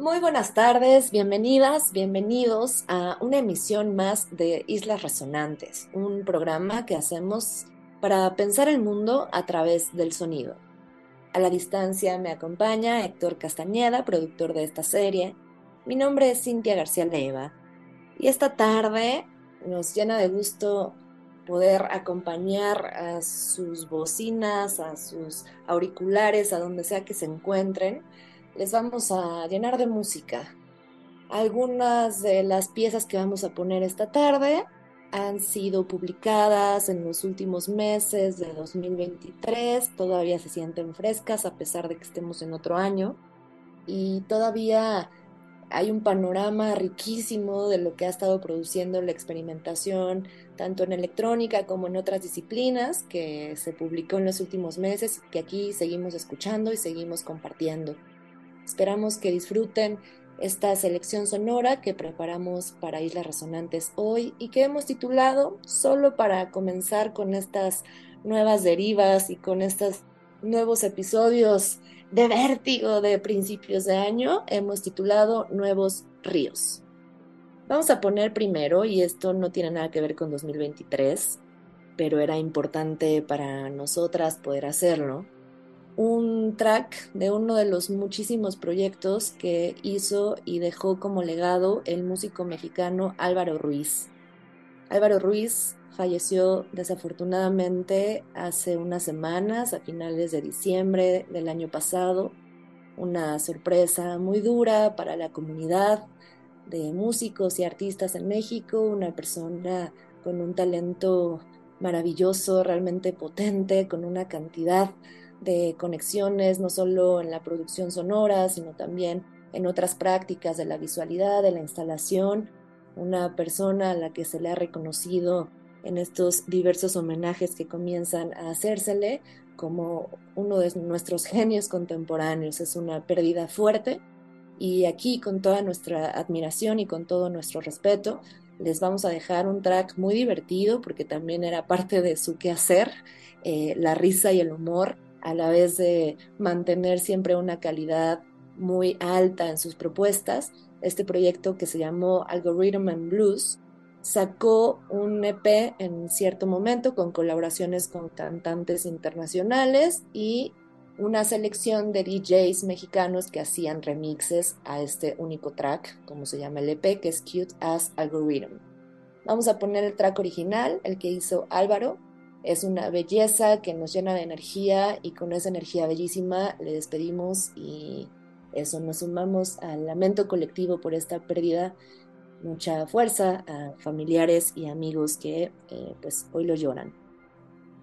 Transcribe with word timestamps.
Muy 0.00 0.18
buenas 0.18 0.54
tardes, 0.54 1.10
bienvenidas, 1.10 1.92
bienvenidos 1.92 2.84
a 2.88 3.18
una 3.20 3.36
emisión 3.36 3.96
más 3.96 4.34
de 4.34 4.64
Islas 4.66 5.02
Resonantes, 5.02 5.90
un 5.92 6.24
programa 6.24 6.86
que 6.86 6.96
hacemos 6.96 7.66
para 8.00 8.34
pensar 8.34 8.66
el 8.68 8.80
mundo 8.80 9.28
a 9.30 9.44
través 9.44 9.94
del 9.94 10.12
sonido. 10.12 10.56
A 11.34 11.38
la 11.38 11.50
distancia 11.50 12.16
me 12.16 12.30
acompaña 12.30 13.04
Héctor 13.04 13.36
Castañeda, 13.36 14.06
productor 14.06 14.54
de 14.54 14.64
esta 14.64 14.82
serie. 14.82 15.36
Mi 15.84 15.96
nombre 15.96 16.30
es 16.30 16.44
Cintia 16.44 16.76
García 16.76 17.04
Leiva 17.04 17.52
y 18.18 18.28
esta 18.28 18.56
tarde 18.56 19.26
nos 19.66 19.94
llena 19.94 20.16
de 20.16 20.28
gusto 20.28 20.94
poder 21.46 21.88
acompañar 21.90 22.86
a 22.86 23.20
sus 23.20 23.86
bocinas, 23.90 24.80
a 24.80 24.96
sus 24.96 25.44
auriculares, 25.66 26.54
a 26.54 26.58
donde 26.58 26.84
sea 26.84 27.04
que 27.04 27.12
se 27.12 27.26
encuentren 27.26 28.02
les 28.56 28.72
vamos 28.72 29.10
a 29.12 29.46
llenar 29.46 29.78
de 29.78 29.86
música. 29.86 30.54
Algunas 31.28 32.22
de 32.22 32.42
las 32.42 32.68
piezas 32.68 33.06
que 33.06 33.16
vamos 33.16 33.44
a 33.44 33.54
poner 33.54 33.82
esta 33.82 34.10
tarde 34.10 34.64
han 35.12 35.40
sido 35.40 35.86
publicadas 35.86 36.88
en 36.88 37.04
los 37.04 37.24
últimos 37.24 37.68
meses 37.68 38.38
de 38.38 38.52
2023, 38.52 39.96
todavía 39.96 40.38
se 40.38 40.48
sienten 40.48 40.94
frescas 40.94 41.46
a 41.46 41.56
pesar 41.56 41.88
de 41.88 41.96
que 41.96 42.04
estemos 42.04 42.42
en 42.42 42.52
otro 42.52 42.76
año 42.76 43.16
y 43.86 44.20
todavía 44.22 45.10
hay 45.70 45.90
un 45.90 46.00
panorama 46.00 46.74
riquísimo 46.74 47.68
de 47.68 47.78
lo 47.78 47.94
que 47.94 48.06
ha 48.06 48.08
estado 48.08 48.40
produciendo 48.40 49.00
la 49.02 49.12
experimentación, 49.12 50.26
tanto 50.56 50.82
en 50.82 50.92
electrónica 50.92 51.64
como 51.66 51.86
en 51.86 51.96
otras 51.96 52.22
disciplinas, 52.22 53.04
que 53.04 53.54
se 53.56 53.72
publicó 53.72 54.18
en 54.18 54.24
los 54.24 54.40
últimos 54.40 54.78
meses, 54.78 55.22
que 55.30 55.38
aquí 55.38 55.72
seguimos 55.72 56.14
escuchando 56.14 56.72
y 56.72 56.76
seguimos 56.76 57.22
compartiendo. 57.22 57.94
Esperamos 58.70 59.18
que 59.18 59.32
disfruten 59.32 59.98
esta 60.38 60.76
selección 60.76 61.26
sonora 61.26 61.80
que 61.80 61.92
preparamos 61.92 62.70
para 62.80 63.02
Islas 63.02 63.26
Resonantes 63.26 63.90
hoy 63.96 64.32
y 64.38 64.50
que 64.50 64.62
hemos 64.62 64.86
titulado 64.86 65.58
solo 65.66 66.14
para 66.14 66.52
comenzar 66.52 67.12
con 67.12 67.34
estas 67.34 67.82
nuevas 68.22 68.62
derivas 68.62 69.28
y 69.28 69.34
con 69.34 69.60
estos 69.60 70.02
nuevos 70.40 70.84
episodios 70.84 71.80
de 72.12 72.28
vértigo 72.28 73.00
de 73.00 73.18
principios 73.18 73.86
de 73.86 73.96
año, 73.96 74.44
hemos 74.46 74.82
titulado 74.82 75.48
Nuevos 75.50 76.04
Ríos. 76.22 76.84
Vamos 77.66 77.90
a 77.90 78.00
poner 78.00 78.32
primero, 78.32 78.84
y 78.84 79.02
esto 79.02 79.32
no 79.32 79.50
tiene 79.50 79.72
nada 79.72 79.90
que 79.90 80.00
ver 80.00 80.14
con 80.14 80.30
2023, 80.30 81.40
pero 81.96 82.20
era 82.20 82.38
importante 82.38 83.20
para 83.20 83.68
nosotras 83.68 84.36
poder 84.36 84.64
hacerlo, 84.64 85.26
un 86.00 86.56
track 86.56 87.12
de 87.12 87.30
uno 87.30 87.54
de 87.56 87.66
los 87.66 87.90
muchísimos 87.90 88.56
proyectos 88.56 89.32
que 89.32 89.76
hizo 89.82 90.36
y 90.46 90.58
dejó 90.58 90.98
como 90.98 91.22
legado 91.22 91.82
el 91.84 92.04
músico 92.04 92.42
mexicano 92.44 93.14
Álvaro 93.18 93.58
Ruiz. 93.58 94.08
Álvaro 94.88 95.18
Ruiz 95.18 95.76
falleció 95.90 96.64
desafortunadamente 96.72 98.24
hace 98.32 98.78
unas 98.78 99.02
semanas, 99.02 99.74
a 99.74 99.80
finales 99.80 100.30
de 100.30 100.40
diciembre 100.40 101.26
del 101.28 101.50
año 101.50 101.68
pasado. 101.68 102.32
Una 102.96 103.38
sorpresa 103.38 104.16
muy 104.16 104.40
dura 104.40 104.96
para 104.96 105.16
la 105.16 105.28
comunidad 105.28 106.06
de 106.64 106.94
músicos 106.94 107.58
y 107.58 107.64
artistas 107.64 108.14
en 108.14 108.26
México, 108.26 108.80
una 108.80 109.14
persona 109.14 109.92
con 110.24 110.40
un 110.40 110.54
talento 110.54 111.40
maravilloso, 111.78 112.64
realmente 112.64 113.12
potente, 113.12 113.86
con 113.86 114.06
una 114.06 114.28
cantidad 114.28 114.92
conexiones, 115.76 116.58
no 116.58 116.70
solo 116.70 117.20
en 117.20 117.30
la 117.30 117.42
producción 117.42 117.90
sonora, 117.90 118.48
sino 118.48 118.72
también 118.72 119.24
en 119.52 119.66
otras 119.66 119.94
prácticas 119.94 120.56
de 120.56 120.64
la 120.64 120.76
visualidad, 120.76 121.42
de 121.42 121.50
la 121.50 121.60
instalación, 121.60 122.50
una 122.96 123.36
persona 123.36 123.92
a 123.92 123.94
la 123.94 124.12
que 124.12 124.24
se 124.24 124.40
le 124.40 124.50
ha 124.50 124.54
reconocido 124.54 125.48
en 125.84 125.98
estos 125.98 126.46
diversos 126.46 126.96
homenajes 126.96 127.54
que 127.54 127.66
comienzan 127.66 128.34
a 128.34 128.50
hacérsele 128.50 129.22
como 129.56 130.10
uno 130.36 130.58
de 130.58 130.72
nuestros 130.80 131.24
genios 131.24 131.68
contemporáneos. 131.68 132.60
Es 132.60 132.76
una 132.76 133.06
pérdida 133.06 133.48
fuerte. 133.48 134.00
Y 134.58 134.84
aquí 134.84 135.20
con 135.20 135.40
toda 135.40 135.62
nuestra 135.62 136.10
admiración 136.10 136.80
y 136.80 136.86
con 136.86 137.06
todo 137.06 137.30
nuestro 137.30 137.62
respeto 137.62 138.20
les 138.58 138.78
vamos 138.78 139.06
a 139.06 139.08
dejar 139.08 139.48
un 139.48 139.62
track 139.62 139.96
muy 139.96 140.14
divertido 140.14 140.82
porque 140.82 141.06
también 141.06 141.44
era 141.44 141.66
parte 141.66 142.02
de 142.02 142.16
su 142.16 142.36
quehacer, 142.36 142.90
eh, 143.42 143.74
la 143.78 143.94
risa 143.94 144.32
y 144.32 144.40
el 144.40 144.52
humor 144.52 144.96
a 145.22 145.34
la 145.34 145.50
vez 145.50 145.76
de 145.76 146.16
mantener 146.38 147.00
siempre 147.00 147.36
una 147.36 147.60
calidad 147.60 148.22
muy 148.56 148.96
alta 149.00 149.48
en 149.48 149.58
sus 149.58 149.74
propuestas, 149.74 150.52
este 150.82 151.04
proyecto 151.04 151.56
que 151.56 151.66
se 151.66 151.78
llamó 151.78 152.24
Algorithm 152.28 152.88
and 152.88 153.10
Blues 153.10 153.58
sacó 154.02 154.80
un 154.88 155.24
EP 155.24 155.74
en 155.78 156.08
cierto 156.08 156.46
momento 156.46 156.94
con 156.94 157.12
colaboraciones 157.12 157.88
con 157.88 158.08
cantantes 158.08 158.86
internacionales 158.86 160.04
y 160.12 160.52
una 160.98 161.24
selección 161.24 161.92
de 161.92 162.04
DJs 162.04 162.64
mexicanos 162.64 163.30
que 163.30 163.40
hacían 163.40 163.82
remixes 163.82 164.56
a 164.64 164.80
este 164.82 165.16
único 165.18 165.52
track, 165.52 166.04
como 166.04 166.26
se 166.26 166.38
llama 166.38 166.60
el 166.60 166.68
EP, 166.68 167.00
que 167.00 167.08
es 167.08 167.22
Cute 167.22 167.54
as 167.60 167.92
Algorithm. 167.96 168.58
Vamos 169.24 169.48
a 169.48 169.58
poner 169.58 169.84
el 169.84 169.96
track 169.96 170.18
original, 170.18 170.80
el 170.84 170.98
que 170.98 171.08
hizo 171.08 171.46
Álvaro, 171.50 171.98
es 172.42 172.64
una 172.64 172.88
belleza 172.90 173.60
que 173.60 173.74
nos 173.74 173.92
llena 173.92 174.14
de 174.14 174.22
energía 174.22 174.98
y 175.02 175.10
con 175.12 175.32
esa 175.32 175.50
energía 175.50 175.86
bellísima 175.86 176.56
le 176.58 176.72
despedimos 176.72 177.52
y 177.54 178.08
eso 178.52 178.80
nos 178.80 178.98
sumamos 179.00 179.58
al 179.58 179.86
lamento 179.86 180.26
colectivo 180.26 180.80
por 180.80 180.94
esta 180.94 181.20
pérdida. 181.20 181.74
Mucha 182.42 182.86
fuerza 182.86 183.44
a 183.46 183.72
familiares 183.78 184.52
y 184.56 184.68
amigos 184.68 185.18
que 185.18 185.52
eh, 185.68 185.94
pues 186.00 186.26
hoy 186.32 186.46
lo 186.46 186.54
lloran. 186.54 186.94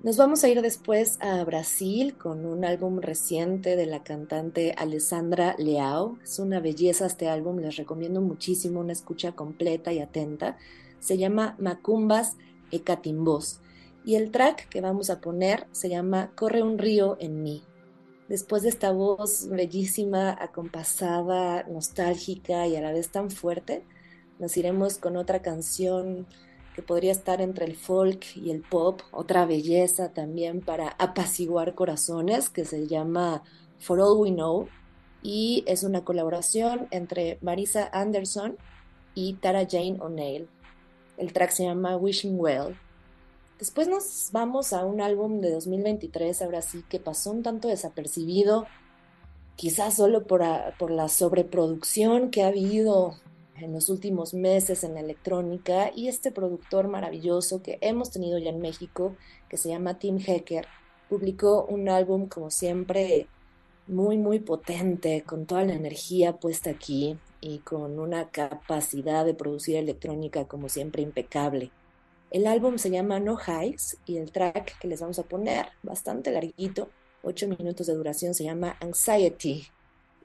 Nos 0.03 0.17
vamos 0.17 0.43
a 0.43 0.49
ir 0.49 0.61
después 0.61 1.19
a 1.21 1.43
Brasil 1.43 2.17
con 2.17 2.45
un 2.45 2.65
álbum 2.65 2.99
reciente 2.99 3.75
de 3.75 3.85
la 3.85 4.03
cantante 4.03 4.73
Alessandra 4.77 5.55
Leao. 5.59 6.17
Es 6.23 6.39
una 6.39 6.59
belleza 6.59 7.05
este 7.05 7.29
álbum, 7.29 7.59
les 7.59 7.75
recomiendo 7.75 8.21
muchísimo 8.21 8.79
una 8.79 8.93
escucha 8.93 9.33
completa 9.33 9.93
y 9.93 9.99
atenta. 9.99 10.57
Se 10.99 11.17
llama 11.17 11.55
Macumbas 11.59 12.37
Ecatimbos 12.71 13.59
y 14.07 14.15
el 14.15 14.31
track 14.31 14.69
que 14.69 14.79
vamos 14.79 15.09
a 15.09 15.19
poner 15.19 15.67
se 15.73 15.89
llama 15.89 16.31
Corre 16.33 16.63
un 16.63 16.77
río 16.77 17.17
en 17.19 17.43
mí. 17.43 17.61
Después 18.29 18.63
de 18.63 18.69
esta 18.69 18.93
voz 18.93 19.49
bellísima, 19.49 20.29
acompasada, 20.39 21.63
nostálgica 21.63 22.67
y 22.67 22.77
a 22.77 22.81
la 22.81 22.93
vez 22.93 23.09
tan 23.09 23.29
fuerte, 23.29 23.83
nos 24.39 24.55
iremos 24.55 24.97
con 24.97 25.17
otra 25.17 25.41
canción 25.41 26.25
que 26.73 26.81
podría 26.81 27.11
estar 27.11 27.41
entre 27.41 27.65
el 27.65 27.75
folk 27.75 28.23
y 28.37 28.51
el 28.51 28.61
pop, 28.61 29.01
otra 29.11 29.45
belleza 29.45 30.13
también 30.13 30.61
para 30.61 30.95
apaciguar 30.99 31.75
corazones, 31.75 32.49
que 32.49 32.63
se 32.63 32.87
llama 32.87 33.43
For 33.77 33.99
All 33.99 34.21
We 34.21 34.31
Know, 34.31 34.69
y 35.21 35.65
es 35.67 35.83
una 35.83 36.05
colaboración 36.05 36.87
entre 36.91 37.39
Marisa 37.41 37.89
Anderson 37.91 38.55
y 39.15 39.33
Tara 39.33 39.67
Jane 39.69 39.97
O'Neill. 39.99 40.47
El 41.17 41.33
track 41.33 41.51
se 41.51 41.65
llama 41.65 41.97
Wishing 41.97 42.39
Well. 42.39 42.77
Después 43.59 43.87
nos 43.87 44.29
vamos 44.31 44.71
a 44.71 44.85
un 44.85 45.01
álbum 45.01 45.41
de 45.41 45.51
2023, 45.51 46.43
ahora 46.43 46.61
sí, 46.61 46.83
que 46.87 46.99
pasó 46.99 47.31
un 47.31 47.41
tanto 47.41 47.67
desapercibido, 47.67 48.67
quizás 49.55 49.95
solo 49.95 50.27
por, 50.27 50.43
por 50.77 50.91
la 50.91 51.09
sobreproducción 51.09 52.29
que 52.29 52.43
ha 52.43 52.47
habido 52.47 53.15
en 53.55 53.73
los 53.73 53.89
últimos 53.89 54.35
meses 54.35 54.83
en 54.83 54.93
la 54.93 54.99
electrónica 54.99 55.91
y 55.95 56.07
este 56.07 56.31
productor 56.31 56.87
maravilloso 56.87 57.63
que 57.63 57.79
hemos 57.81 58.11
tenido 58.11 58.37
ya 58.37 58.51
en 58.51 58.61
México, 58.61 59.15
que 59.49 59.57
se 59.57 59.69
llama 59.69 59.97
Tim 59.97 60.19
Hecker, 60.19 60.67
publicó 61.09 61.65
un 61.65 61.89
álbum 61.89 62.27
como 62.27 62.51
siempre 62.51 63.27
muy, 63.87 64.17
muy 64.17 64.39
potente, 64.39 65.23
con 65.25 65.47
toda 65.47 65.63
la 65.63 65.73
energía 65.73 66.37
puesta 66.37 66.69
aquí 66.69 67.17
y 67.41 67.59
con 67.59 67.97
una 67.97 68.29
capacidad 68.29 69.25
de 69.25 69.33
producir 69.33 69.77
electrónica 69.77 70.45
como 70.45 70.69
siempre 70.69 71.01
impecable. 71.01 71.71
El 72.29 72.45
álbum 72.45 72.77
se 72.77 72.89
llama 72.89 73.19
No 73.19 73.37
Highs 73.37 73.97
y 74.05 74.17
el 74.17 74.31
track 74.31 74.79
que 74.79 74.87
les 74.87 74.99
vamos 74.99 75.17
a 75.17 75.23
poner, 75.23 75.67
bastante 75.81 76.31
larguito, 76.31 76.89
8 77.23 77.47
minutos 77.57 77.87
de 77.87 77.93
duración, 77.93 78.33
se 78.33 78.43
llama 78.43 78.75
Anxiety. 78.81 79.67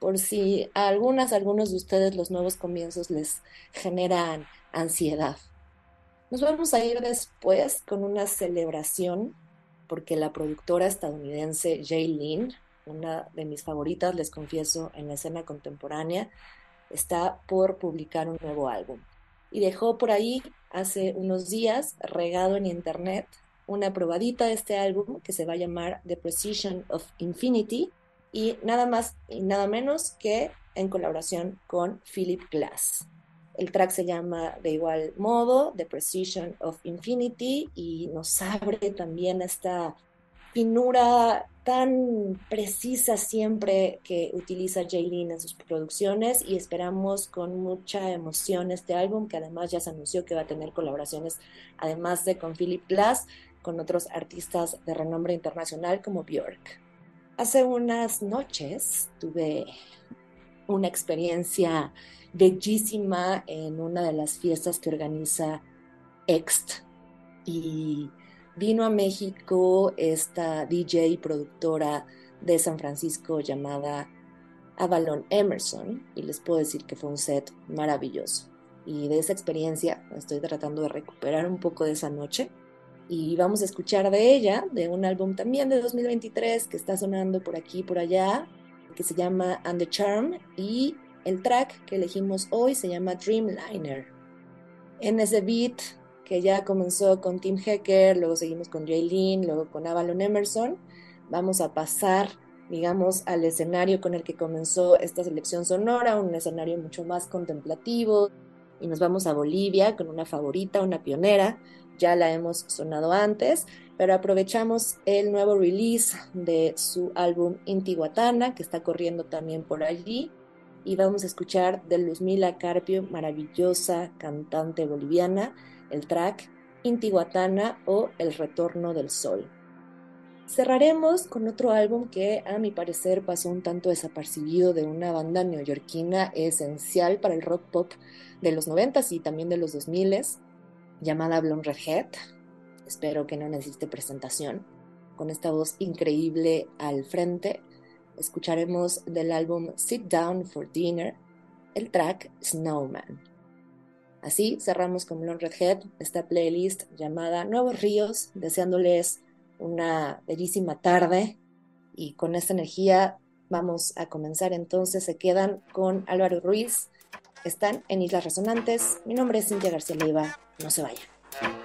por 0.01 0.19
si 0.19 0.69
a 0.75 0.89
algunas, 0.89 1.33
algunos 1.33 1.71
de 1.71 1.77
ustedes 1.77 2.17
los 2.17 2.33
nuevos 2.33 2.57
comienzos 2.57 3.09
les 3.09 3.41
generan 3.73 4.47
ansiedad. 4.73 5.37
Nos 6.29 6.41
vamos 6.41 6.75
a 6.75 6.85
ir 6.85 7.01
después 7.01 7.83
con 7.87 8.03
una 8.03 8.27
celebración 8.27 9.37
porque 9.87 10.17
la 10.17 10.33
productora 10.33 10.87
estadounidense 10.87 11.83
Jay 11.85 12.09
Lynn, 12.09 12.53
una 12.85 13.29
de 13.35 13.45
mis 13.45 13.63
favoritas, 13.63 14.15
les 14.17 14.31
confieso, 14.31 14.91
en 14.95 15.07
la 15.07 15.15
escena 15.15 15.45
contemporánea, 15.45 16.31
está 16.91 17.41
por 17.47 17.77
publicar 17.77 18.29
un 18.29 18.39
nuevo 18.43 18.69
álbum. 18.69 18.99
Y 19.53 19.61
dejó 19.61 19.99
por 19.99 20.11
ahí 20.11 20.43
hace 20.71 21.13
unos 21.17 21.51
días, 21.51 21.97
regado 22.01 22.57
en 22.57 22.67
internet, 22.67 23.27
una 23.67 23.93
probadita 23.93 24.47
de 24.47 24.55
este 24.55 24.79
álbum 24.79 25.21
que 25.21 25.33
se 25.33 25.45
va 25.45 25.53
a 25.53 25.57
llamar 25.57 26.01
The 26.07 26.17
Precision 26.17 26.85
of 26.89 27.05
Infinity 27.19 27.91
y 28.33 28.57
nada 28.63 28.87
más 28.87 29.15
y 29.29 29.41
nada 29.41 29.67
menos 29.67 30.13
que 30.13 30.51
en 30.75 30.89
colaboración 30.89 31.61
con 31.67 32.01
Philip 32.13 32.41
Glass. 32.51 33.07
El 33.55 33.71
track 33.71 33.91
se 33.91 34.07
llama 34.07 34.57
de 34.63 34.71
igual 34.71 35.13
modo 35.19 35.75
The 35.77 35.85
Precision 35.85 36.57
of 36.61 36.79
Infinity 36.85 37.69
y 37.75 38.09
nos 38.09 38.41
abre 38.41 38.91
también 38.91 39.43
esta 39.43 39.95
finura 40.53 41.47
tan 41.65 42.41
precisa 42.49 43.17
siempre 43.17 44.01
que 44.03 44.31
utiliza 44.35 44.83
Jaylin 44.89 45.31
en 45.31 45.41
sus 45.41 45.55
producciones 45.55 46.45
y 46.47 46.57
esperamos 46.57 47.29
con 47.29 47.61
mucha 47.61 48.11
emoción 48.11 48.73
este 48.73 48.95
álbum 48.95 49.29
que 49.29 49.37
además 49.37 49.71
ya 49.71 49.79
se 49.79 49.91
anunció 49.91 50.25
que 50.25 50.35
va 50.35 50.41
a 50.41 50.47
tener 50.47 50.73
colaboraciones 50.73 51.39
además 51.79 52.25
de 52.25 52.37
con 52.37 52.55
Philip 52.57 52.87
Glass 52.89 53.27
con 53.63 53.79
otros 53.79 54.09
artistas 54.11 54.85
de 54.85 54.95
renombre 54.95 55.35
internacional 55.35 56.03
como 56.03 56.25
Björk. 56.25 56.81
Hace 57.37 57.63
unas 57.63 58.23
noches 58.23 59.09
tuve 59.21 59.65
una 60.67 60.89
experiencia 60.89 61.93
bellísima 62.33 63.45
en 63.47 63.81
una 63.81 64.03
de 64.03 64.13
las 64.13 64.39
fiestas 64.39 64.81
que 64.81 64.91
organiza 64.91 65.63
Ext 66.27 66.81
y 67.45 68.11
vino 68.57 68.85
a 68.85 68.91
México 68.91 69.93
esta 69.97 70.67
DJ 70.67 71.09
y 71.09 71.17
productora 71.17 72.07
de 72.41 72.59
San 72.59 72.79
Francisco 72.79 73.41
llamada 73.41 74.09
Avalon 74.77 75.25
Emerson 75.31 76.07
y 76.15 76.23
les 76.23 76.41
puedo 76.41 76.59
decir 76.59 76.85
que 76.85 76.97
fue 76.97 77.11
un 77.11 77.19
set 77.19 77.53
maravilloso. 77.69 78.49
Y 78.85 79.09
de 79.09 79.19
esa 79.19 79.33
experiencia 79.33 80.05
estoy 80.17 80.41
tratando 80.41 80.83
de 80.83 80.89
recuperar 80.89 81.47
un 81.47 81.61
poco 81.61 81.85
de 81.85 81.93
esa 81.93 82.11
noche 82.11 82.51
y 83.09 83.37
vamos 83.37 83.63
a 83.63 83.65
escuchar 83.65 84.11
de 84.11 84.35
ella, 84.35 84.65
de 84.73 84.89
un 84.89 85.05
álbum 85.05 85.37
también 85.37 85.69
de 85.69 85.81
2023 85.81 86.67
que 86.67 86.77
está 86.77 86.97
sonando 86.97 87.43
por 87.43 87.57
aquí 87.57 87.81
y 87.81 87.83
por 87.83 87.99
allá, 87.99 88.47
que 88.97 89.03
se 89.03 89.15
llama 89.15 89.61
And 89.65 89.79
the 89.79 89.89
Charm 89.89 90.39
y 90.57 90.97
el 91.25 91.43
track 91.43 91.85
que 91.85 91.97
elegimos 91.97 92.49
hoy 92.51 92.75
se 92.75 92.89
llama 92.89 93.15
Dreamliner. 93.15 94.07
En 95.01 95.21
ese 95.21 95.41
beat 95.41 95.81
que 96.33 96.41
ya 96.41 96.65
comenzó 96.65 97.21
con 97.21 97.41
Tim 97.41 97.59
Hecker, 97.63 98.17
luego 98.17 98.37
seguimos 98.37 98.71
con 98.71 98.87
Jaylin, 98.87 99.45
luego 99.45 99.67
con 99.71 99.87
Avalon 99.87 100.23
Emerson, 100.23 100.79
vamos 101.29 101.61
a 101.61 101.75
pasar, 101.75 102.31
digamos, 102.71 103.23
al 103.27 103.45
escenario 103.45 104.01
con 104.01 104.15
el 104.15 104.23
que 104.23 104.35
comenzó 104.35 104.99
esta 104.99 105.23
selección 105.25 105.67
sonora, 105.67 106.19
un 106.19 106.35
escenario 106.35 106.79
mucho 106.79 107.05
más 107.05 107.27
contemplativo, 107.27 108.31
y 108.81 108.87
nos 108.87 108.99
vamos 108.99 109.27
a 109.27 109.35
Bolivia 109.35 109.95
con 109.95 110.09
una 110.09 110.25
favorita, 110.25 110.81
una 110.81 111.03
pionera, 111.03 111.59
ya 111.99 112.17
la 112.17 112.33
hemos 112.33 112.65
sonado 112.67 113.13
antes, 113.13 113.67
pero 113.99 114.15
aprovechamos 114.15 115.01
el 115.05 115.33
nuevo 115.33 115.59
release 115.59 116.17
de 116.33 116.73
su 116.79 117.13
álbum 117.15 117.57
Intihuatana, 117.67 118.55
que 118.55 118.63
está 118.63 118.83
corriendo 118.83 119.25
también 119.25 119.65
por 119.65 119.85
allí, 119.85 120.31
y 120.83 120.97
vamos 120.97 121.25
a 121.25 121.27
escuchar 121.27 121.87
de 121.89 121.99
Luzmila 121.99 122.57
Carpio, 122.57 123.03
maravillosa 123.03 124.13
cantante 124.17 124.87
boliviana, 124.87 125.55
el 125.93 126.07
track 126.07 126.51
Intihuatana 126.83 127.79
o 127.87 128.11
El 128.19 128.35
Retorno 128.35 128.93
del 128.93 129.11
Sol. 129.11 129.49
Cerraremos 130.47 131.29
con 131.29 131.47
otro 131.47 131.71
álbum 131.71 132.09
que 132.09 132.43
a 132.47 132.59
mi 132.59 132.73
parecer 132.73 133.25
pasó 133.25 133.49
un 133.49 133.63
tanto 133.63 133.89
desapercibido 133.89 134.75
de 134.75 134.83
una 134.83 135.13
banda 135.13 135.45
neoyorquina 135.45 136.33
esencial 136.35 137.21
para 137.21 137.35
el 137.35 137.43
rock 137.43 137.63
pop 137.71 137.93
de 138.41 138.53
los 138.53 138.69
90s 138.69 139.13
y 139.13 139.21
también 139.21 139.49
de 139.49 139.57
los 139.57 139.75
2000s, 139.75 140.39
llamada 141.01 141.41
Blonde 141.41 141.73
Redhead. 141.73 142.09
Espero 142.87 143.27
que 143.27 143.37
no 143.37 143.49
necesite 143.49 143.87
presentación. 143.87 144.67
Con 145.17 145.31
esta 145.31 145.53
voz 145.53 145.77
increíble 145.79 146.67
al 146.79 147.05
frente, 147.05 147.63
escucharemos 148.19 149.05
del 149.05 149.31
álbum 149.31 149.71
Sit 149.77 150.03
Down 150.03 150.45
for 150.45 150.71
Dinner 150.73 151.15
el 151.75 151.91
track 151.91 152.31
Snowman. 152.43 153.32
Así 154.23 154.59
cerramos 154.61 155.05
con 155.05 155.21
Blonde 155.21 155.49
Redhead 155.49 155.83
esta 155.99 156.27
playlist 156.27 156.85
llamada 156.97 157.45
Nuevos 157.45 157.81
Ríos, 157.81 158.31
deseándoles 158.35 159.21
una 159.59 160.23
bellísima 160.27 160.81
tarde 160.81 161.39
y 161.95 162.15
con 162.15 162.35
esta 162.35 162.53
energía 162.53 163.19
vamos 163.49 163.93
a 163.97 164.07
comenzar 164.07 164.53
entonces. 164.53 165.05
Se 165.05 165.17
quedan 165.17 165.63
con 165.73 166.05
Álvaro 166.07 166.41
Ruiz 166.41 166.89
están 167.45 167.83
en 167.89 168.03
Islas 168.03 168.25
Resonantes. 168.25 169.01
Mi 169.05 169.15
nombre 169.15 169.41
es 169.41 169.49
Cintia 169.49 169.71
García 169.71 169.97
Leiva. 169.97 170.39
No 170.63 170.71
se 170.71 170.83
vayan. 170.83 171.62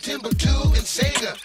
Timber 0.00 0.30
Timbuktu, 0.30 0.48
and 0.74 0.84
Sega. 0.84 1.38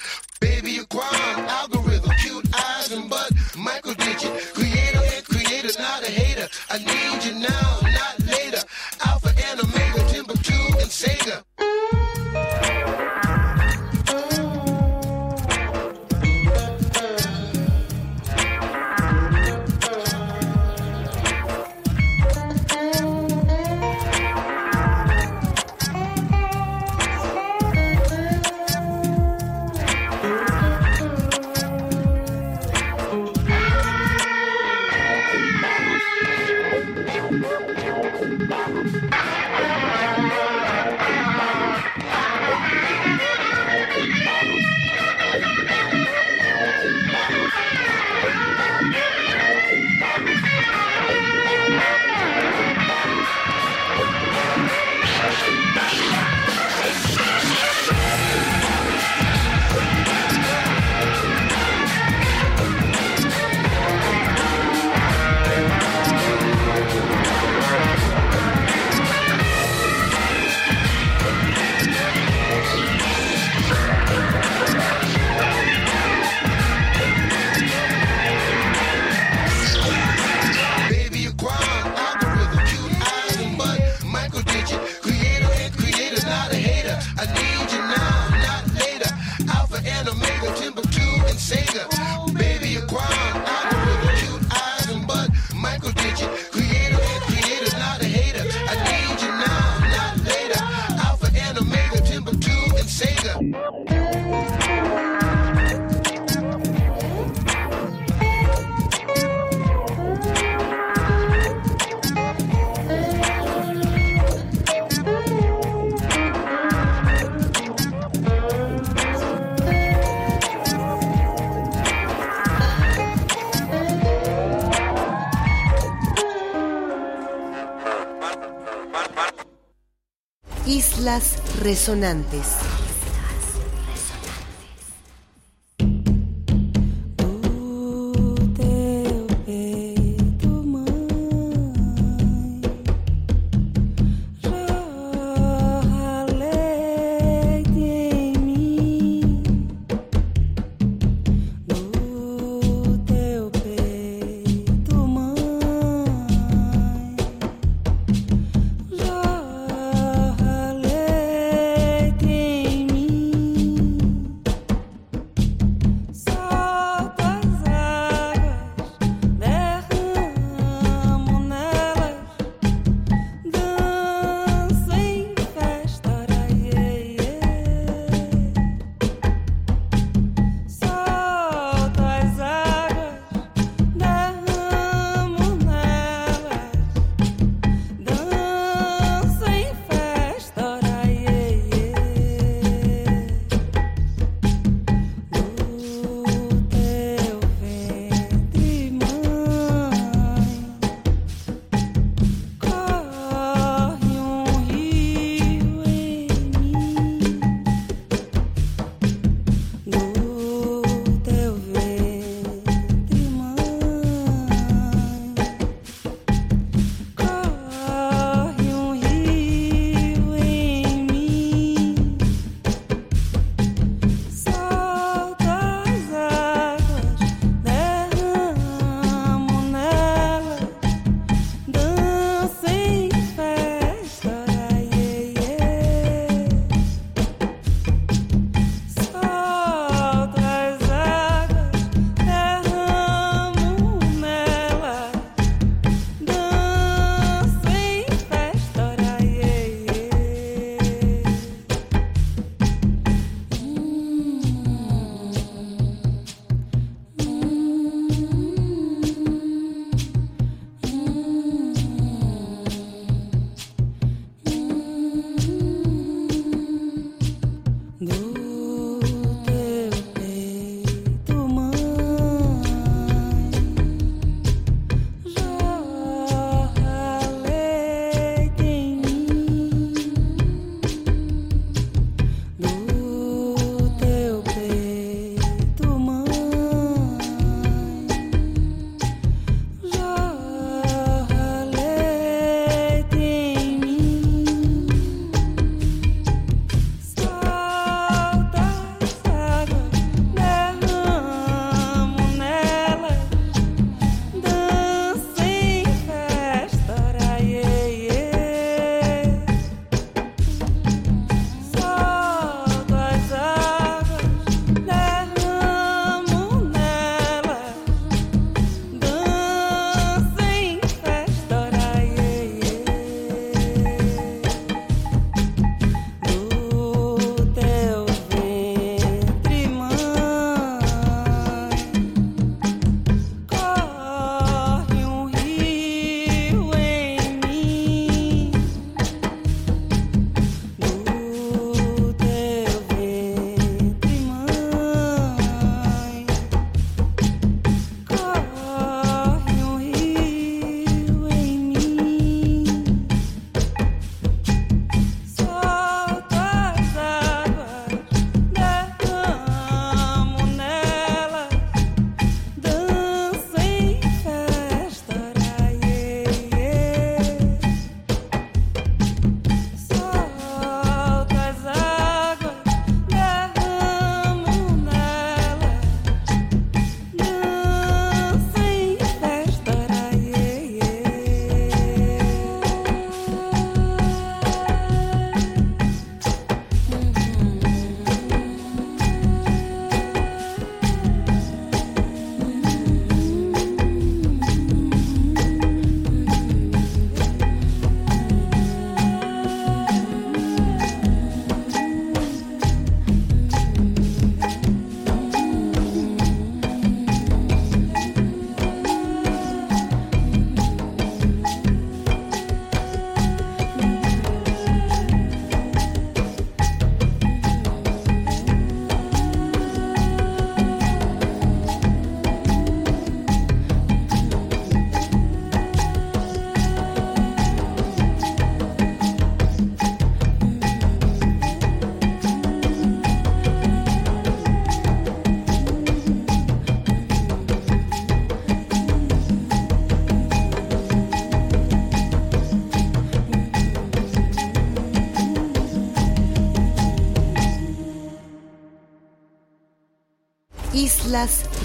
Resonantes. 131.70 132.59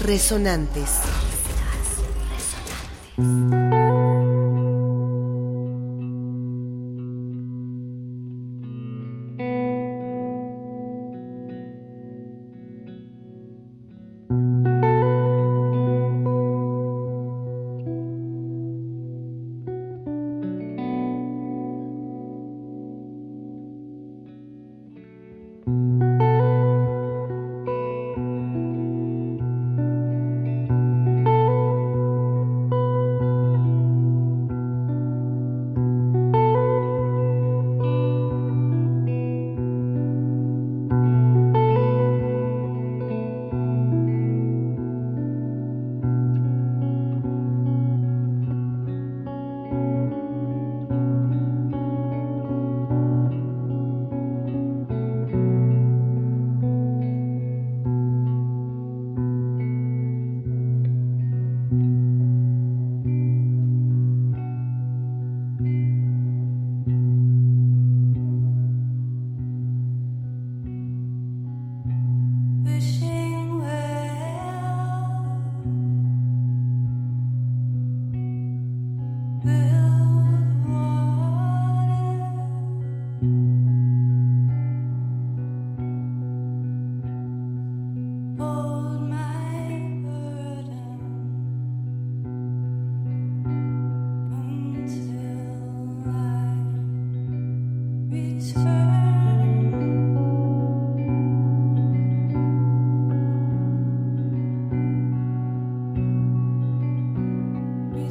Resonantes. 0.05 1.14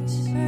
words. 0.05 0.44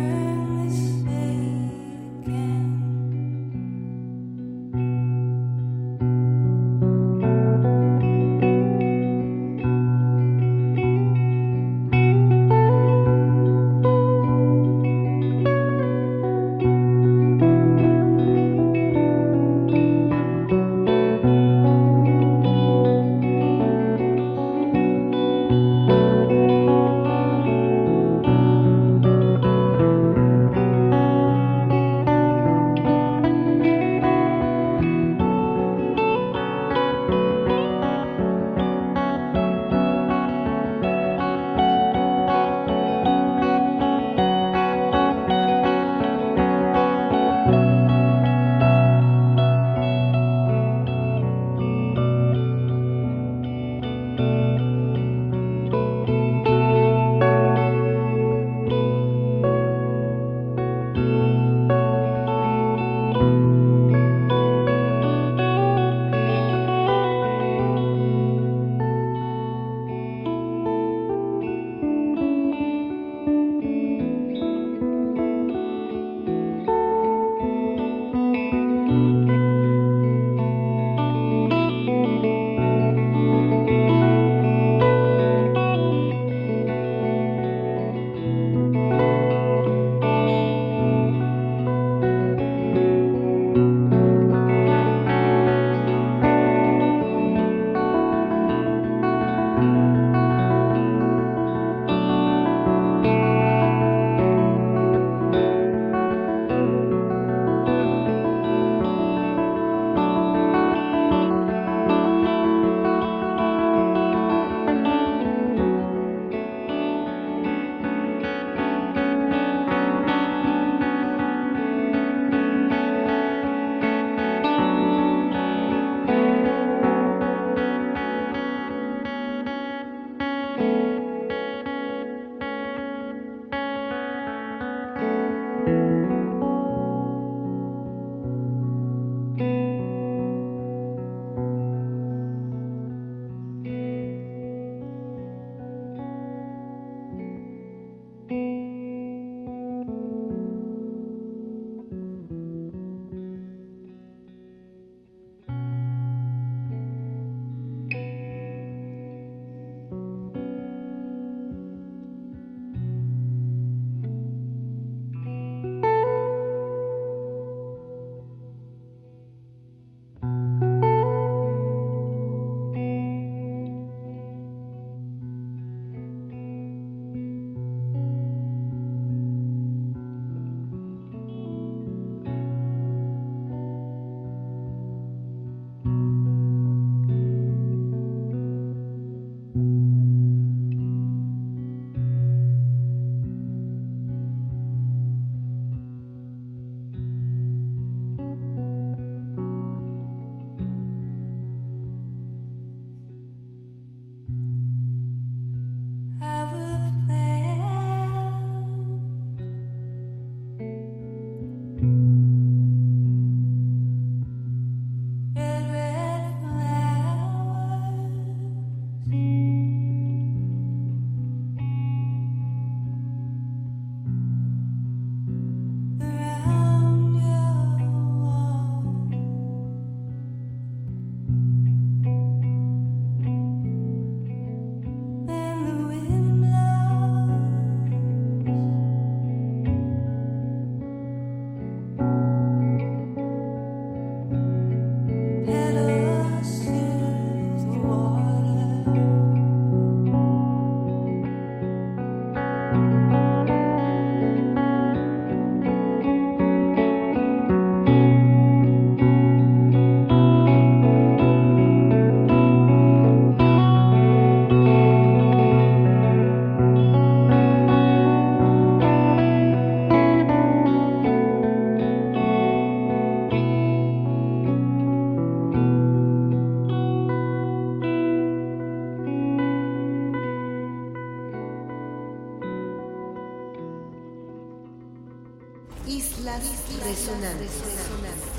Islas 286.27 286.83
Resonantes. 286.83 288.36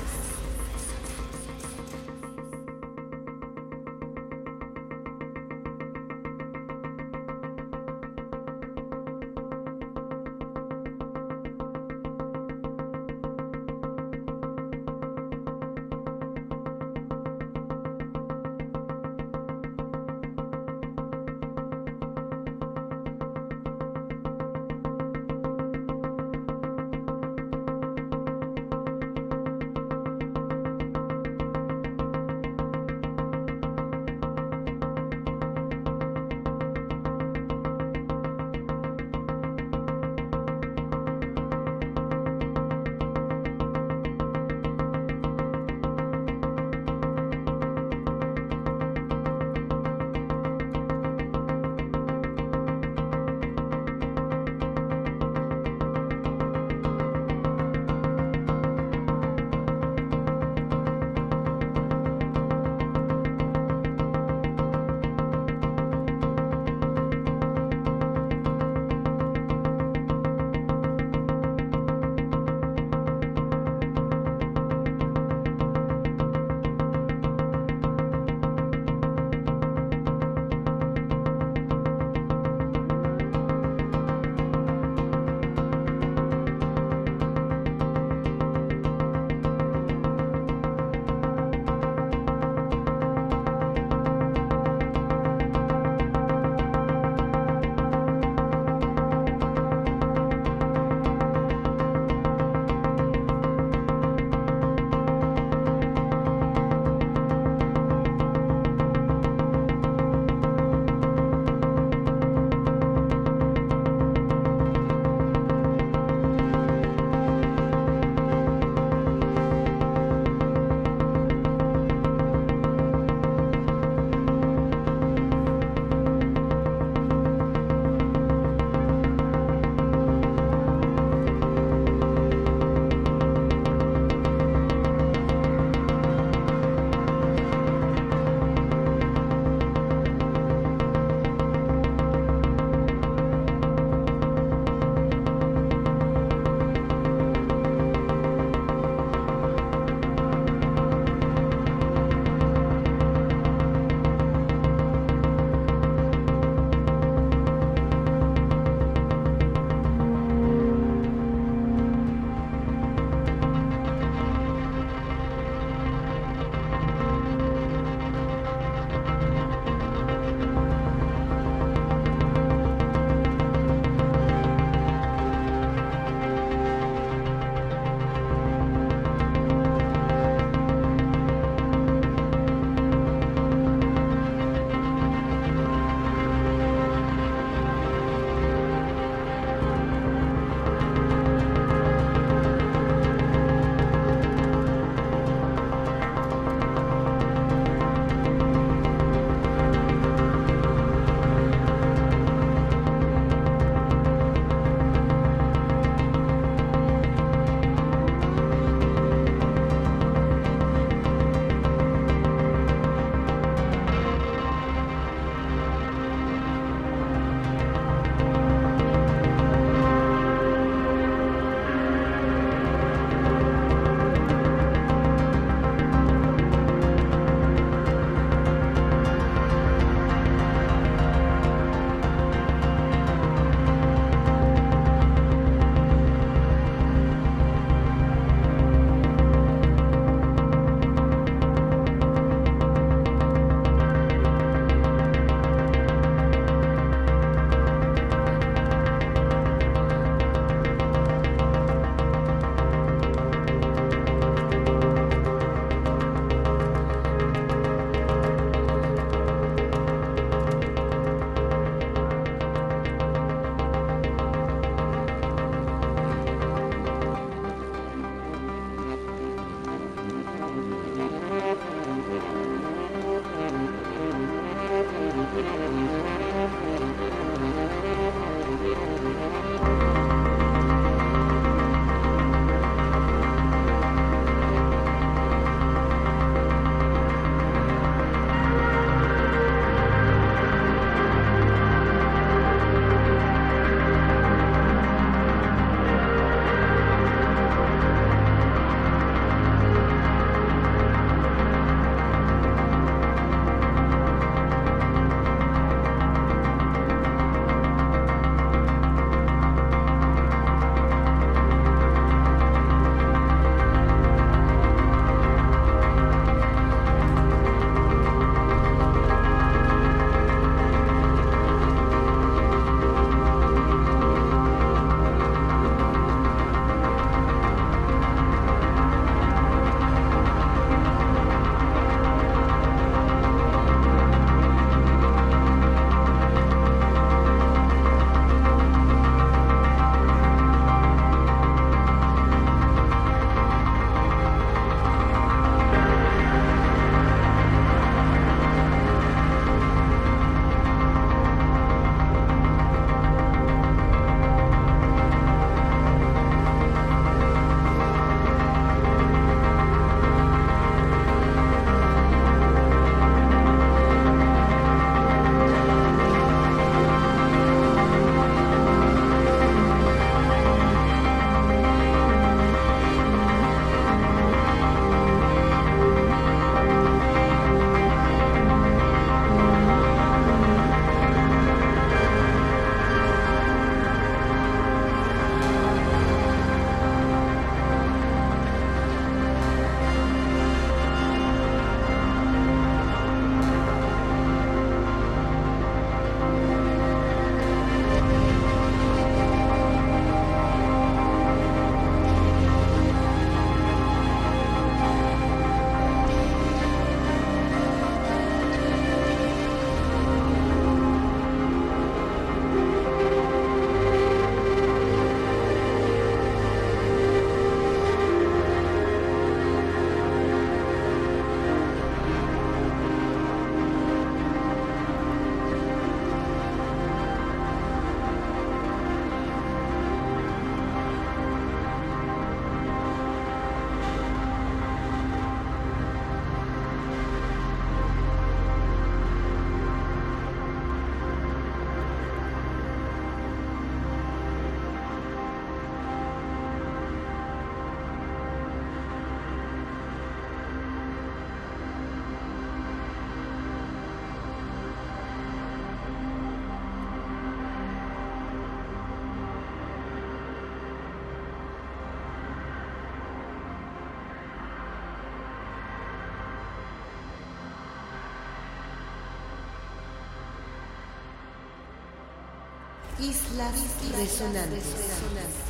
Islas 473.01 473.55
Resonantes. 473.95 475.48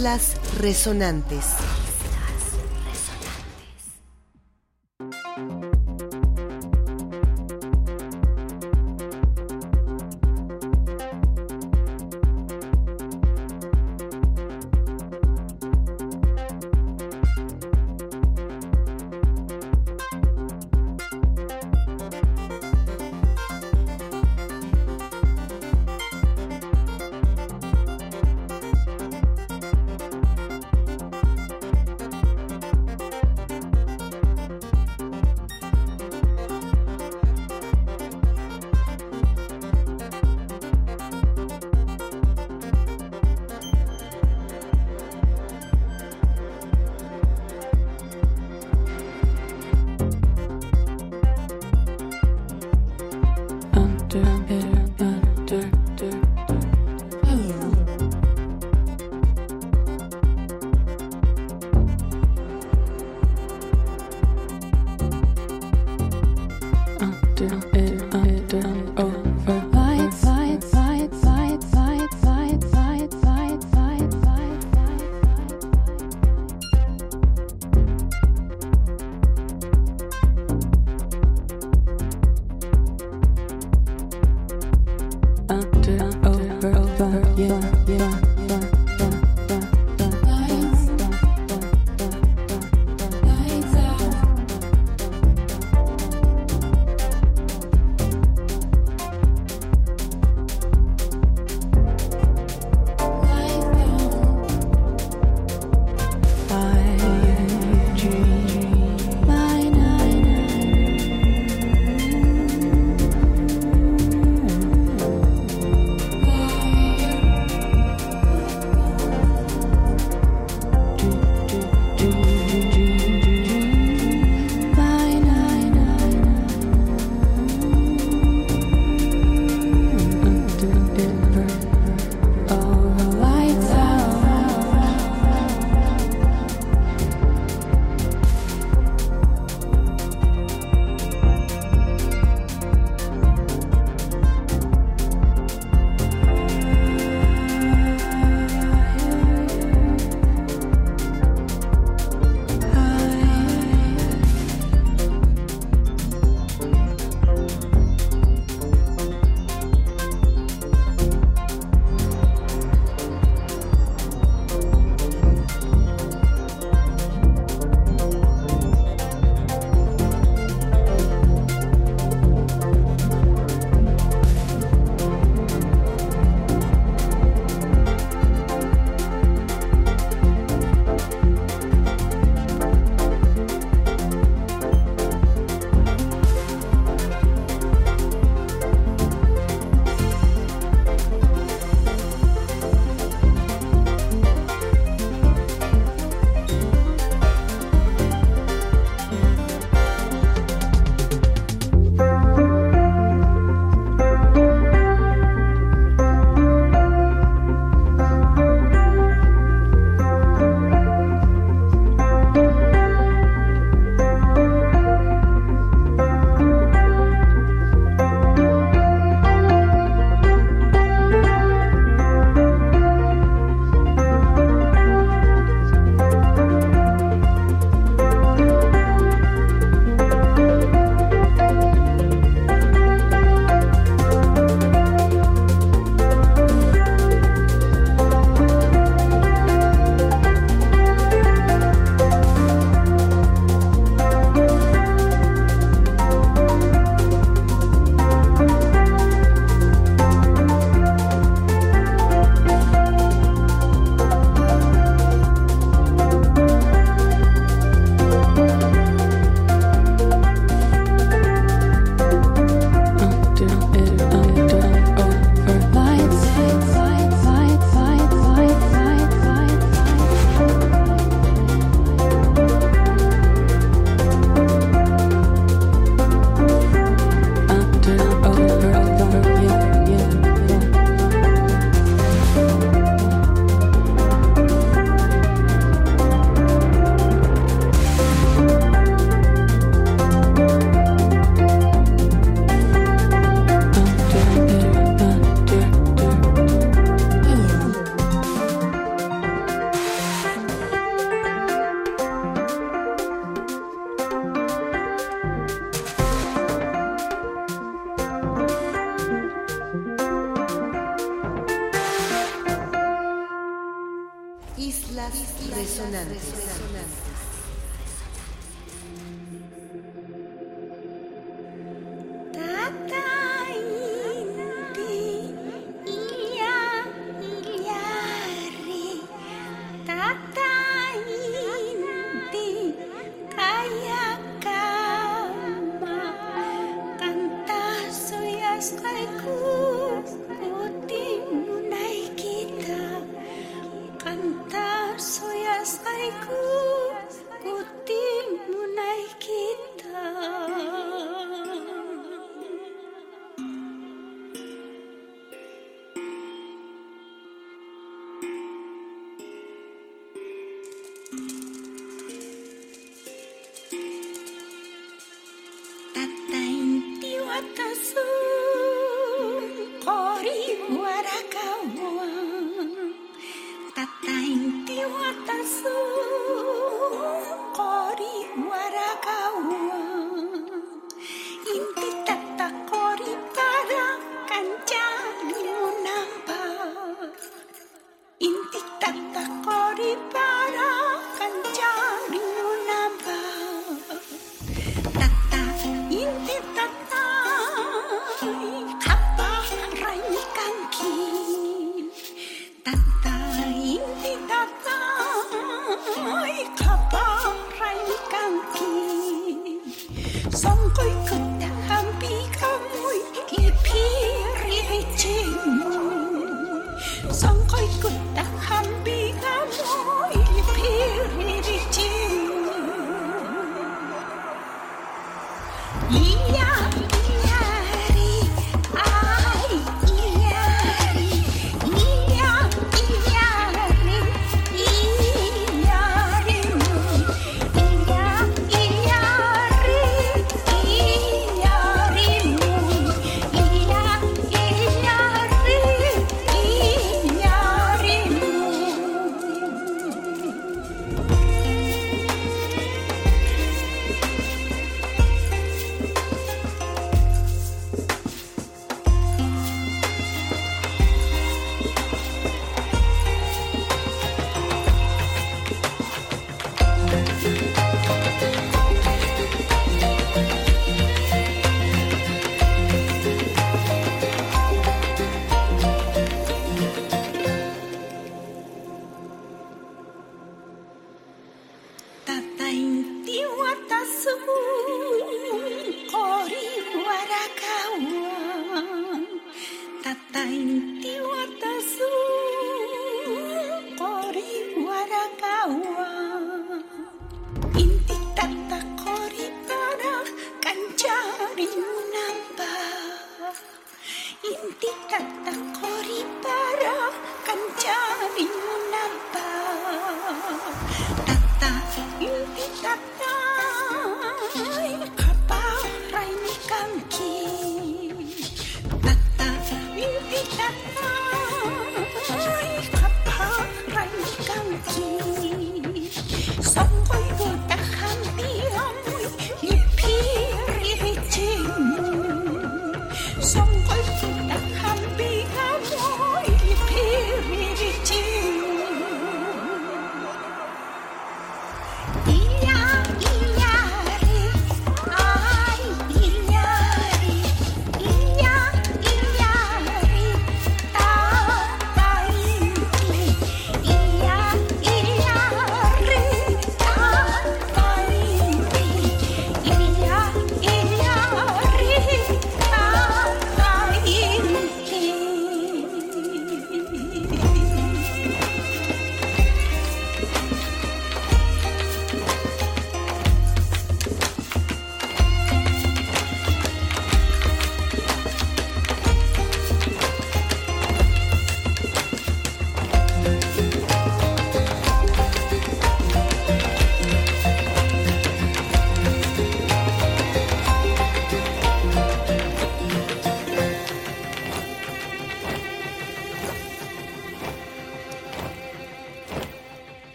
Islas 0.00 0.34
Resonantes. 0.62 1.79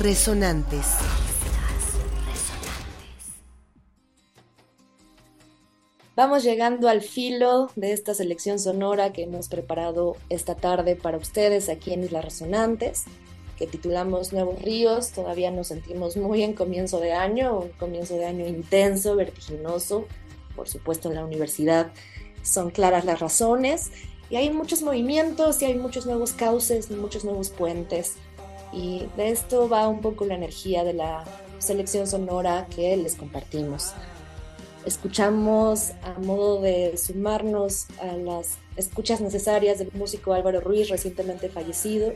Resonantes. 0.00 0.86
Vamos 6.16 6.42
llegando 6.42 6.88
al 6.88 7.02
filo 7.02 7.70
de 7.76 7.92
esta 7.92 8.14
selección 8.14 8.58
sonora 8.58 9.12
que 9.12 9.24
hemos 9.24 9.48
preparado 9.48 10.16
esta 10.30 10.54
tarde 10.54 10.96
para 10.96 11.18
ustedes 11.18 11.68
aquí 11.68 11.92
en 11.92 12.04
Islas 12.04 12.24
Resonantes, 12.24 13.04
que 13.58 13.66
titulamos 13.66 14.32
Nuevos 14.32 14.62
Ríos. 14.62 15.10
Todavía 15.10 15.50
nos 15.50 15.66
sentimos 15.66 16.16
muy 16.16 16.44
en 16.44 16.54
comienzo 16.54 16.98
de 16.98 17.12
año, 17.12 17.58
un 17.58 17.68
comienzo 17.72 18.16
de 18.16 18.24
año 18.24 18.48
intenso, 18.48 19.16
vertiginoso. 19.16 20.06
Por 20.56 20.66
supuesto, 20.66 21.10
en 21.10 21.16
la 21.16 21.26
universidad 21.26 21.92
son 22.42 22.70
claras 22.70 23.04
las 23.04 23.20
razones 23.20 23.90
y 24.30 24.36
hay 24.36 24.48
muchos 24.48 24.80
movimientos 24.80 25.60
y 25.60 25.66
hay 25.66 25.74
muchos 25.74 26.06
nuevos 26.06 26.32
cauces, 26.32 26.90
muchos 26.90 27.22
nuevos 27.22 27.50
puentes 27.50 28.14
y 28.72 29.06
de 29.16 29.30
esto 29.30 29.68
va 29.68 29.88
un 29.88 30.00
poco 30.00 30.24
la 30.24 30.34
energía 30.34 30.84
de 30.84 30.94
la 30.94 31.24
selección 31.58 32.06
sonora 32.06 32.66
que 32.74 32.96
les 32.96 33.16
compartimos. 33.16 33.92
Escuchamos 34.86 35.90
a 36.02 36.18
modo 36.20 36.62
de 36.62 36.96
sumarnos 36.96 37.86
a 38.00 38.16
las 38.16 38.56
escuchas 38.76 39.20
necesarias 39.20 39.78
del 39.78 39.90
músico 39.92 40.32
Álvaro 40.32 40.60
Ruiz, 40.60 40.88
recientemente 40.88 41.50
fallecido, 41.50 42.14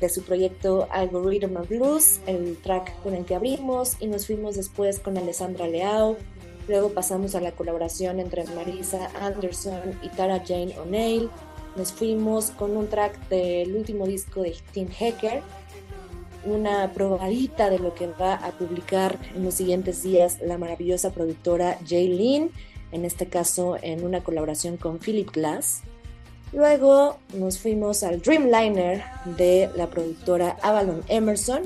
de 0.00 0.08
su 0.08 0.22
proyecto 0.22 0.86
Algorithm 0.90 1.56
of 1.56 1.68
Blues, 1.68 2.20
el 2.26 2.56
track 2.58 3.02
con 3.02 3.14
el 3.14 3.24
que 3.24 3.34
abrimos, 3.34 3.96
y 4.00 4.06
nos 4.06 4.26
fuimos 4.26 4.54
después 4.54 5.00
con 5.00 5.18
Alessandra 5.18 5.66
Leao. 5.66 6.16
Luego 6.68 6.90
pasamos 6.90 7.34
a 7.34 7.40
la 7.40 7.52
colaboración 7.52 8.20
entre 8.20 8.44
Marisa 8.44 9.10
Anderson 9.20 9.98
y 10.02 10.08
Tara 10.10 10.42
Jane 10.46 10.78
O'Neill. 10.78 11.30
Nos 11.76 11.92
fuimos 11.92 12.50
con 12.52 12.76
un 12.76 12.86
track 12.86 13.28
del 13.28 13.74
último 13.74 14.06
disco 14.06 14.42
de 14.42 14.54
Tim 14.72 14.88
Hecker, 14.88 15.42
una 16.46 16.92
probadita 16.92 17.70
de 17.70 17.78
lo 17.78 17.94
que 17.94 18.06
va 18.06 18.34
a 18.34 18.52
publicar 18.52 19.18
en 19.34 19.44
los 19.44 19.54
siguientes 19.54 20.02
días 20.02 20.38
la 20.40 20.58
maravillosa 20.58 21.10
productora 21.10 21.78
Jay 21.86 22.08
Lynn, 22.08 22.50
en 22.92 23.04
este 23.04 23.26
caso 23.26 23.76
en 23.82 24.04
una 24.04 24.22
colaboración 24.22 24.76
con 24.76 24.98
Philip 24.98 25.30
Glass. 25.30 25.82
Luego 26.52 27.18
nos 27.34 27.58
fuimos 27.58 28.02
al 28.04 28.22
Dreamliner 28.22 29.02
de 29.36 29.70
la 29.74 29.88
productora 29.88 30.56
Avalon 30.62 31.02
Emerson. 31.08 31.62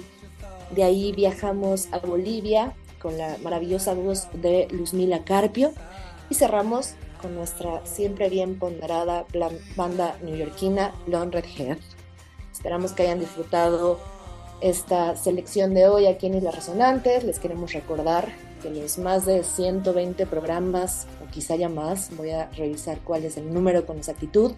De 0.75 0.83
ahí 0.83 1.13
viajamos 1.13 1.89
a 1.93 1.99
Bolivia 1.99 2.75
con 2.99 3.19
la 3.19 3.37
maravillosa 3.43 3.95
voz 3.95 4.29
de 4.33 4.67
Luzmila 4.71 5.25
Carpio 5.25 5.73
y 6.31 6.35
cerramos 6.35 6.95
con 7.21 7.35
nuestra 7.35 7.85
siempre 7.85 8.29
bien 8.29 8.59
ponderada 8.59 9.27
banda 9.77 10.17
neoyorquina 10.23 10.95
Lone 11.07 11.33
Red 11.33 11.45
Hair. 11.59 11.79
Esperamos 12.53 12.93
que 12.93 13.03
hayan 13.03 13.21
disfrutado 13.21 14.01
esta 14.61 15.17
selección 15.17 15.75
de 15.75 15.89
hoy 15.89 16.07
aquí 16.07 16.27
en 16.27 16.35
Islas 16.35 16.55
Resonantes. 16.55 17.25
Les 17.25 17.39
queremos 17.39 17.73
recordar 17.73 18.29
que 18.63 18.71
los 18.71 18.99
más 18.99 19.25
de 19.25 19.45
120 19.45 20.27
programas, 20.27 21.07
o 21.25 21.31
quizá 21.31 21.57
ya 21.57 21.69
más, 21.69 22.11
voy 22.17 22.31
a 22.31 22.51
revisar 22.51 22.99
cuál 23.01 23.25
es 23.25 23.37
el 23.37 23.53
número 23.53 23.87
con 23.87 23.99
exactitud, 23.99 24.53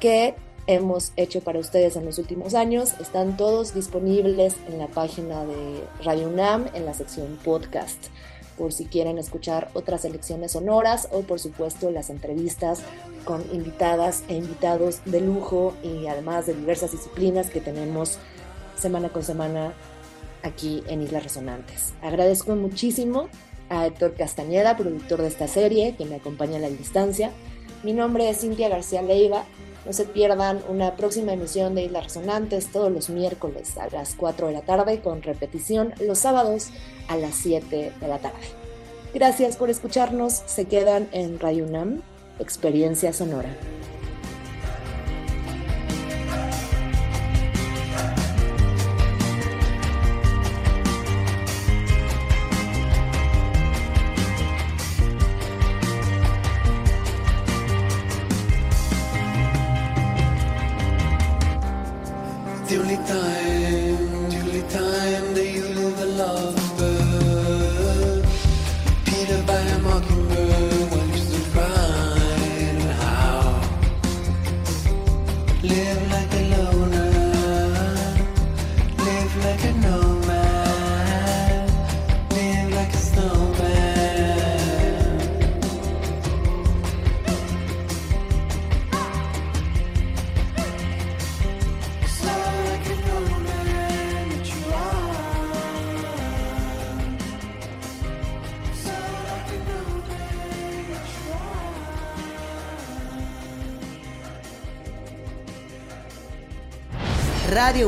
que 0.00 0.34
hemos 0.66 1.12
hecho 1.16 1.40
para 1.40 1.58
ustedes 1.58 1.96
en 1.96 2.04
los 2.04 2.18
últimos 2.18 2.54
años. 2.54 2.94
Están 3.00 3.36
todos 3.36 3.74
disponibles 3.74 4.56
en 4.68 4.78
la 4.78 4.88
página 4.88 5.44
de 5.44 5.82
Radio 6.04 6.28
UNAM 6.28 6.66
en 6.74 6.84
la 6.84 6.94
sección 6.94 7.38
podcast 7.42 8.08
por 8.56 8.72
si 8.72 8.84
quieren 8.84 9.18
escuchar 9.18 9.70
otras 9.74 10.02
selecciones 10.02 10.52
sonoras 10.52 11.08
o 11.10 11.22
por 11.22 11.40
supuesto 11.40 11.90
las 11.90 12.10
entrevistas 12.10 12.80
con 13.24 13.42
invitadas 13.52 14.24
e 14.28 14.34
invitados 14.34 15.00
de 15.04 15.20
lujo 15.20 15.74
y 15.82 16.06
además 16.06 16.46
de 16.46 16.54
diversas 16.54 16.92
disciplinas 16.92 17.50
que 17.50 17.60
tenemos 17.60 18.18
semana 18.82 19.08
con 19.08 19.22
semana 19.22 19.72
aquí 20.42 20.82
en 20.88 21.02
Islas 21.02 21.22
Resonantes. 21.22 21.94
Agradezco 22.02 22.54
muchísimo 22.54 23.28
a 23.70 23.86
Héctor 23.86 24.14
Castañeda, 24.14 24.76
productor 24.76 25.22
de 25.22 25.28
esta 25.28 25.48
serie, 25.48 25.94
que 25.96 26.04
me 26.04 26.16
acompaña 26.16 26.56
a 26.56 26.60
la 26.60 26.68
distancia. 26.68 27.30
Mi 27.82 27.92
nombre 27.92 28.28
es 28.28 28.40
Cintia 28.40 28.68
García 28.68 29.02
Leiva. 29.02 29.44
No 29.86 29.92
se 29.92 30.04
pierdan 30.04 30.60
una 30.68 30.94
próxima 30.96 31.32
emisión 31.32 31.74
de 31.74 31.84
Islas 31.84 32.04
Resonantes 32.04 32.70
todos 32.70 32.92
los 32.92 33.08
miércoles 33.08 33.76
a 33.78 33.88
las 33.88 34.14
4 34.14 34.48
de 34.48 34.52
la 34.52 34.62
tarde 34.62 35.00
con 35.00 35.22
repetición 35.22 35.94
los 36.00 36.18
sábados 36.18 36.68
a 37.08 37.16
las 37.16 37.34
7 37.34 37.92
de 38.00 38.08
la 38.08 38.18
tarde. 38.18 38.38
Gracias 39.14 39.56
por 39.56 39.70
escucharnos. 39.70 40.42
Se 40.46 40.66
quedan 40.66 41.08
en 41.12 41.40
Radio 41.40 41.64
UNAM, 41.64 42.02
Experiencia 42.38 43.12
Sonora. 43.12 43.56